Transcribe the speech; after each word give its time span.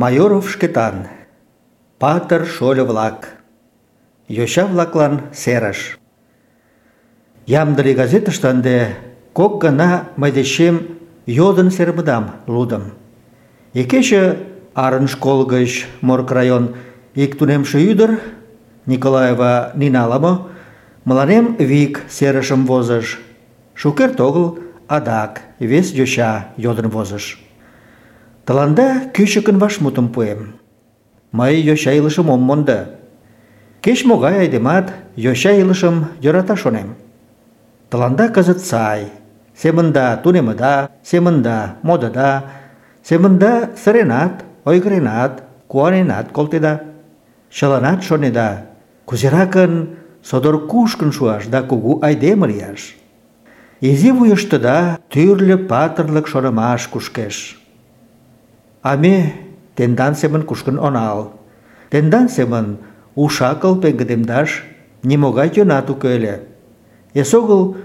Майоров 0.00 0.48
шкетан. 0.50 1.08
Патыр 1.98 2.46
шольо-влак. 2.46 3.18
Йоча-влаклан 4.36 5.14
серыш. 5.34 5.98
Ямдыли 7.46 7.92
газетыште 7.92 8.48
ынде 8.48 8.96
кок 9.34 9.52
гана 9.62 9.90
мый 10.16 10.32
дечем 10.32 10.76
йодын 11.26 11.70
сермыдам 11.70 12.24
лудым. 12.46 12.84
Икече 13.74 14.22
арын 14.74 15.06
школ 15.06 15.44
гыч 15.44 15.86
Морк 16.00 16.32
район 16.32 16.76
ик 17.14 17.36
тунемше 17.38 17.78
ӱдыр 17.90 18.20
Николаева 18.86 19.72
Нина 19.74 20.04
ала 20.04 20.48
мыланем 21.04 21.56
вик 21.56 21.94
серышым 22.08 22.64
возыш. 22.64 23.20
Шукерте 23.74 24.22
огыл 24.22 24.58
адак 24.88 25.42
вес 25.58 25.92
йоча 25.92 26.46
йодын 26.56 26.88
возыш. 26.88 27.49
Тыланда 28.49 29.11
кӱчыкын 29.13 29.57
вашмутым 29.57 30.09
пуэм. 30.09 30.53
Мый 31.31 31.55
йоча 31.61 31.91
илышым 31.93 32.29
ом 32.29 32.41
мондо. 32.41 32.79
Кеч-могай 33.81 34.39
айдемат 34.39 34.93
йоча 35.15 35.51
илышым 35.51 36.07
йӧрата 36.21 36.55
шонем. 36.55 36.95
Тыланда 37.89 38.29
кызыт 38.29 38.59
сай. 38.61 39.11
Семында 39.55 40.19
тунемыда, 40.23 40.89
семында 41.01 41.75
модыда, 41.81 42.43
семында 43.03 43.69
сыренат, 43.81 44.43
ойгыренат, 44.65 45.43
куаненат 45.67 46.31
колтеда. 46.31 46.83
Чыланат 47.49 48.03
шонеда, 48.03 48.65
кузеракын 49.05 49.95
содор 50.21 50.67
кушкын 50.67 51.11
шуаш 51.11 51.47
да 51.47 51.63
кугу 51.63 51.99
айдеме 52.03 52.47
лияш. 52.47 52.95
Изи 53.79 54.11
вуйыштыда 54.11 54.99
тӱрлӧ 55.09 55.57
патырлык 55.69 56.27
шонымаш 56.27 56.87
кушкеш. 56.87 57.35
А 58.82 58.96
ме 58.96 59.34
тендан 59.76 60.14
семын 60.14 60.42
кушкын 60.42 60.78
онал. 60.78 61.32
Тендан 61.90 62.28
семын 62.28 62.78
ушакыл 63.14 63.80
пеҥгыдемдаш 63.82 64.64
нимогай 65.02 65.50
йӧнат 65.54 65.90
уке 65.90 66.08
ыле. 66.16 66.42
Эсогыл 67.14 67.76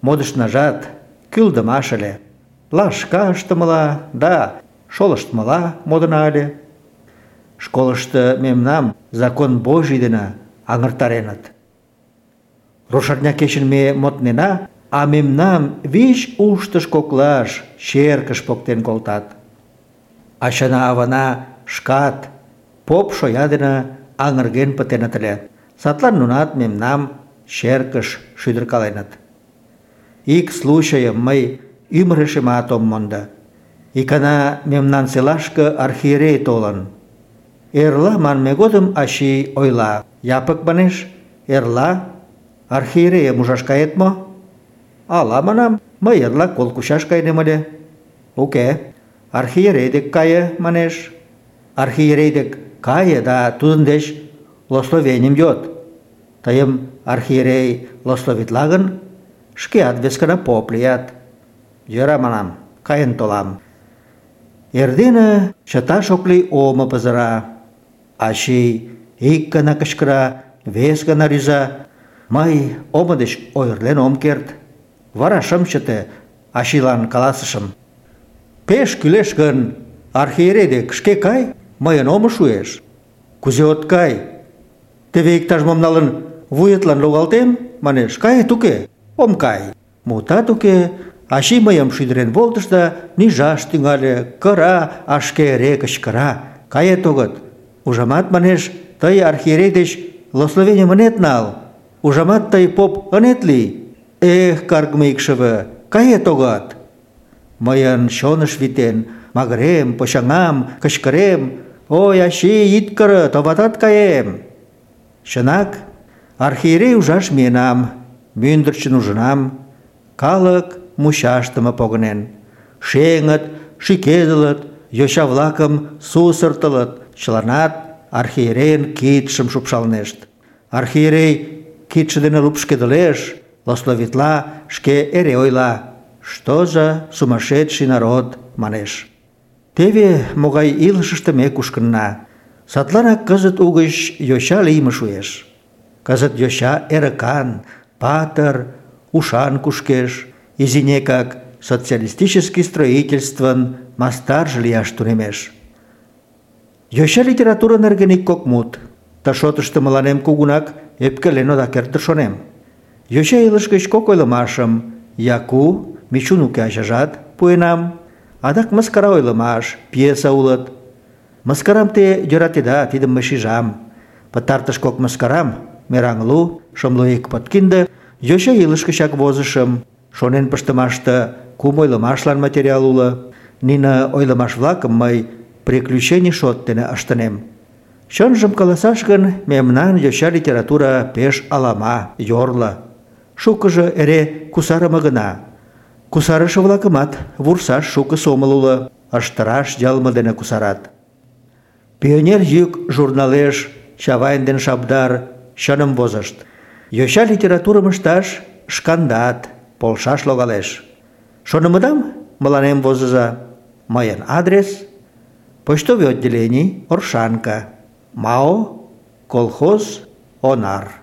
модышнажат 0.00 0.88
кӱлдымаш 1.30 1.92
ыле. 1.92 2.20
Лашка 2.72 3.30
ыштымыла 3.30 4.00
да 4.12 4.62
шолыштмыла 4.88 5.76
модына 5.84 6.26
ыле. 6.28 6.56
Школышто 7.58 8.38
мемнам 8.40 8.96
закон 9.12 9.58
Божий 9.58 9.98
дене 9.98 10.34
аҥыртареныт. 10.66 11.52
Рушарня 12.90 13.32
кечын 13.32 13.68
ме 13.68 13.94
моднена, 13.94 14.68
а 14.90 15.06
мемнам 15.06 15.76
вич 15.84 16.34
уштыш 16.38 16.86
коклаш 16.86 17.64
черкыш 17.78 18.42
поктен 18.44 18.82
колтат. 18.82 19.36
Ачана-авана 20.46 21.24
шкат 21.74 22.18
поп 22.86 23.06
шоя 23.18 23.48
дене 23.52 23.74
аҥырген 24.26 24.70
пытеныт 24.78 25.14
ыле. 25.18 25.34
Садлан 25.82 26.14
нунат 26.18 26.50
мемнам 26.60 27.00
черкыш 27.46 28.08
шӱдыркаленыт. 28.40 29.10
Ик 30.36 30.46
случайым 30.52 31.18
мый 31.26 31.60
ӱмырешемат 31.90 32.68
ом 32.72 32.84
мондо. 32.90 33.22
Икана 33.94 34.60
мемнан 34.64 35.06
селашке 35.08 35.66
архиерей 35.86 36.38
толын. 36.44 36.78
Эрла 37.72 38.18
манме 38.18 38.54
годым 38.54 38.92
ачий 38.96 39.52
ойла. 39.56 40.04
Япык 40.22 40.64
манеш, 40.64 40.94
эрла 41.46 42.04
архиерейым 42.68 43.40
ужаш 43.40 43.62
кает 43.62 43.96
мо? 43.96 44.28
Ала 45.08 45.42
манам, 45.42 45.80
мый 46.00 46.20
эрла 46.20 46.48
кол 46.48 46.70
кучаш 46.70 47.06
ыле. 47.10 47.68
Уке, 48.36 48.92
архиерей 49.32 49.90
дек 49.90 50.12
кае, 50.12 50.54
манеш. 50.58 51.12
Архиерей 51.74 52.30
дек 52.32 52.58
кае 52.80 53.20
да 53.22 53.50
тудын 53.50 53.84
деч 53.84 54.14
лословеньым 54.68 55.34
йод. 55.34 55.60
Тыйым 56.42 56.90
архиерей 57.04 57.88
лословитла 58.04 58.68
гын, 58.68 59.00
шкеат 59.54 59.98
вескана 60.00 60.36
поп 60.36 60.70
лият. 60.70 61.12
Йӧра 61.86 62.18
манам, 62.18 62.58
каен 62.82 63.14
толам. 63.14 63.60
Эрдене 64.72 65.54
чыташ 65.64 66.10
ок 66.10 66.26
лий 66.26 66.48
омо 66.50 66.88
пызыра. 66.88 67.44
Ачий 68.18 68.90
ик 69.18 69.52
гана 69.52 69.74
кычкыра, 69.74 70.42
вес 70.64 71.04
гана 71.04 71.28
рӱза. 71.28 71.86
Мый 72.28 72.76
омо 72.92 73.16
деч 73.16 73.38
ойырлен 73.54 73.98
ом 73.98 74.16
керт. 74.16 74.54
Вара 75.14 75.42
шым 75.42 75.64
чыте, 75.66 76.08
ачийлан 76.52 77.08
каласышым. 77.08 77.74
Пеш 78.72 78.96
кӱлеш 78.96 79.34
гын, 79.34 79.58
архиерей 80.14 80.66
дек 80.66 80.94
шке 80.98 81.14
кай, 81.24 81.42
мыйын 81.84 82.08
омо 82.14 82.28
шуэш. 82.30 82.68
Кузе 83.42 83.64
от 83.66 83.84
кай? 83.84 84.12
Теве 85.12 85.32
иктаж-мом 85.38 85.78
налын 85.78 86.08
вуетлан 86.48 86.98
логалтем, 87.04 87.48
манеш, 87.82 88.16
кает 88.16 88.50
уке? 88.50 88.88
Ом 89.18 89.34
кай. 89.34 89.60
Мутат 90.06 90.48
уке, 90.48 90.90
ачий 91.28 91.60
мыйым 91.60 91.90
шӱдырен 91.90 92.32
волтыш 92.32 92.66
да 92.68 92.82
нижаш 93.18 93.60
тӱҥале, 93.70 94.14
кыра, 94.40 94.76
а 95.04 95.20
шке 95.20 95.44
эре 95.54 95.76
кычкыра. 95.76 96.30
Кает 96.70 97.06
огыт. 97.06 97.34
Ужамат, 97.84 98.30
манеш, 98.30 98.72
тый 99.00 99.20
архиерей 99.20 99.70
деч 99.70 99.98
лословенийым 100.32 100.92
ынет 100.92 101.18
нал. 101.18 101.56
Ужамат, 102.00 102.50
тый 102.50 102.70
поп 102.70 103.12
ынет 103.12 103.44
лий. 103.44 103.94
Эх, 104.22 104.66
каргыме 104.66 105.10
икшыве, 105.12 105.66
кает. 105.90 106.26
Më 107.62 107.76
janë 107.78 108.10
shonë 108.10 108.48
shviten, 108.50 109.04
më 109.36 109.42
grem, 109.50 109.94
po 109.98 110.06
shëngam, 110.08 110.64
këshkërem, 110.82 111.44
o 111.92 112.10
jashi 112.16 112.50
jitë 112.72 112.96
kërë, 112.98 113.20
të 113.32 113.42
vatat 113.46 113.78
ka 113.78 113.90
jem. 113.92 114.40
Shënak, 115.22 115.76
arhire 116.42 116.92
u 116.98 117.02
zhash 117.06 117.30
mjenam, 117.30 117.86
myndër 118.34 118.74
që 118.80 118.92
në 118.92 119.02
zhënam, 119.06 119.44
kalëk 120.18 120.74
mu 120.98 121.12
shashtë 121.14 121.62
më 121.62 121.74
pogënen. 121.78 122.24
Shengët, 122.82 123.46
shikedëllët, 123.78 124.66
jo 124.90 125.06
shavlakëm 125.06 125.78
susërtëllët, 126.02 126.98
qëlanat, 127.14 127.78
arhiren 128.12 128.90
kitë 128.96 129.32
shumë 129.32 129.54
shupshalnesht. 129.54 130.26
Arhirej 130.74 131.32
kitë 131.92 132.16
që 132.16 132.24
dhe 132.24 132.32
në 132.32 132.42
lupë 132.44 132.64
shkedëlesh, 132.64 133.24
Loslovitla 133.68 134.32
shke 134.72 134.96
ereojla 135.14 135.68
Что 136.21 136.65
за 136.65 137.07
сумасшедший 137.11 137.87
народ, 137.87 138.37
манеш. 138.57 139.09
Теве 139.75 140.25
могай 140.35 140.69
илышыште 140.69 141.31
ме 141.31 141.49
кушкынна. 141.49 142.27
Садланак 142.67 143.25
кызыт 143.25 143.59
угыч 143.59 144.15
йоча 144.19 144.61
лийме 144.61 144.91
шуэш. 144.91 145.47
Кызыт 146.03 146.37
йоча 146.37 146.87
эрыкан, 146.89 147.63
патыр, 147.99 148.75
ушан 149.11 149.59
кушкеш, 149.59 150.27
изинекак 150.57 151.37
социалистический 151.61 152.63
строительствын 152.63 153.77
мастарже 153.97 154.61
лияш 154.61 154.91
тунемеш. 154.91 155.53
Йоча 156.91 157.21
литература 157.23 157.77
нерген 157.77 158.11
ик 158.11 158.25
кок 158.25 158.45
мут. 158.45 158.79
Ты 159.23 159.33
шотышто 159.33 159.79
мыланем 159.81 160.19
кугунак 160.19 160.73
ӧпкелен 160.99 161.49
ода 161.49 161.67
керт 161.67 161.99
шонем. 162.01 162.37
Йоча 163.09 163.37
илыш 163.37 163.69
гыч 163.69 163.87
кок 163.87 164.09
ойлымашым 164.09 164.93
Яку 165.17 165.97
Мичун 166.12 166.42
уке 166.42 166.62
ачажат 166.64 167.18
пуэнам. 167.38 167.98
Адак 168.42 168.70
мыскара 168.70 169.08
ойлымаш, 169.08 169.78
пьеса 169.90 170.30
улыт. 170.30 170.70
Мыскарам 171.44 171.88
те 171.88 172.22
йӧратеда, 172.30 172.86
тидым 172.92 173.14
мый 173.14 173.22
шижам. 173.22 173.66
Пытартыш 174.30 174.78
кок 174.78 174.98
мыскарам, 174.98 175.54
мераҥлу, 175.88 176.60
шымлу 176.74 177.06
ик 177.06 177.30
подкинде, 177.30 177.88
йоча 178.20 178.52
илыш 178.52 178.84
гычак 178.84 179.16
возышым. 179.16 179.84
Шонен 180.12 180.50
пыштымаште 180.50 181.30
кум 181.56 181.78
ойлымашлан 181.78 182.38
материал 182.38 182.84
уло. 182.84 183.32
Нине 183.62 184.10
ойлымаш-влакым 184.12 184.92
мый 184.92 185.30
приключений 185.64 186.32
шот 186.32 186.66
дене 186.66 186.84
ыштынем. 186.92 187.44
Чынжым 188.08 188.52
каласаш 188.52 189.04
гын, 189.04 189.36
мемнан 189.46 189.96
йоча 189.96 190.28
литература 190.28 191.10
пеш 191.14 191.44
алама, 191.48 192.10
йорло. 192.18 192.78
Шукыжо 193.34 193.88
эре 193.88 194.50
кусарыме 194.52 195.00
гына. 195.00 195.51
Кусарыше-влакымат 196.12 197.12
вурсаш 197.44 197.84
шуко 197.92 198.16
сомыл 198.16 198.52
уло, 198.58 198.74
ыштыраш 199.18 199.68
ялме 199.90 200.10
дене 200.12 200.32
кусарат. 200.34 200.90
Пионер 202.00 202.40
йӱк 202.54 202.72
журналеш 202.94 203.56
Чавайн 203.96 204.44
ден 204.44 204.58
Шабдар 204.58 205.12
чыным 205.54 205.94
возышт. 205.94 206.36
Йоча 206.90 207.24
литературым 207.24 207.86
ышташ 207.88 208.42
шкандат 208.66 209.48
полшаш 209.78 210.26
логалеш. 210.26 210.84
Шонымыдам 211.44 211.98
мыланем 212.38 212.82
возыза. 212.82 213.26
Мыйын 213.88 214.20
адрес– 214.28 214.68
почтовый 215.64 216.08
отделений 216.08 216.86
Оршанка, 216.88 217.68
МАО, 218.14 218.88
колхоз, 219.28 220.02
Онар. 220.40 221.01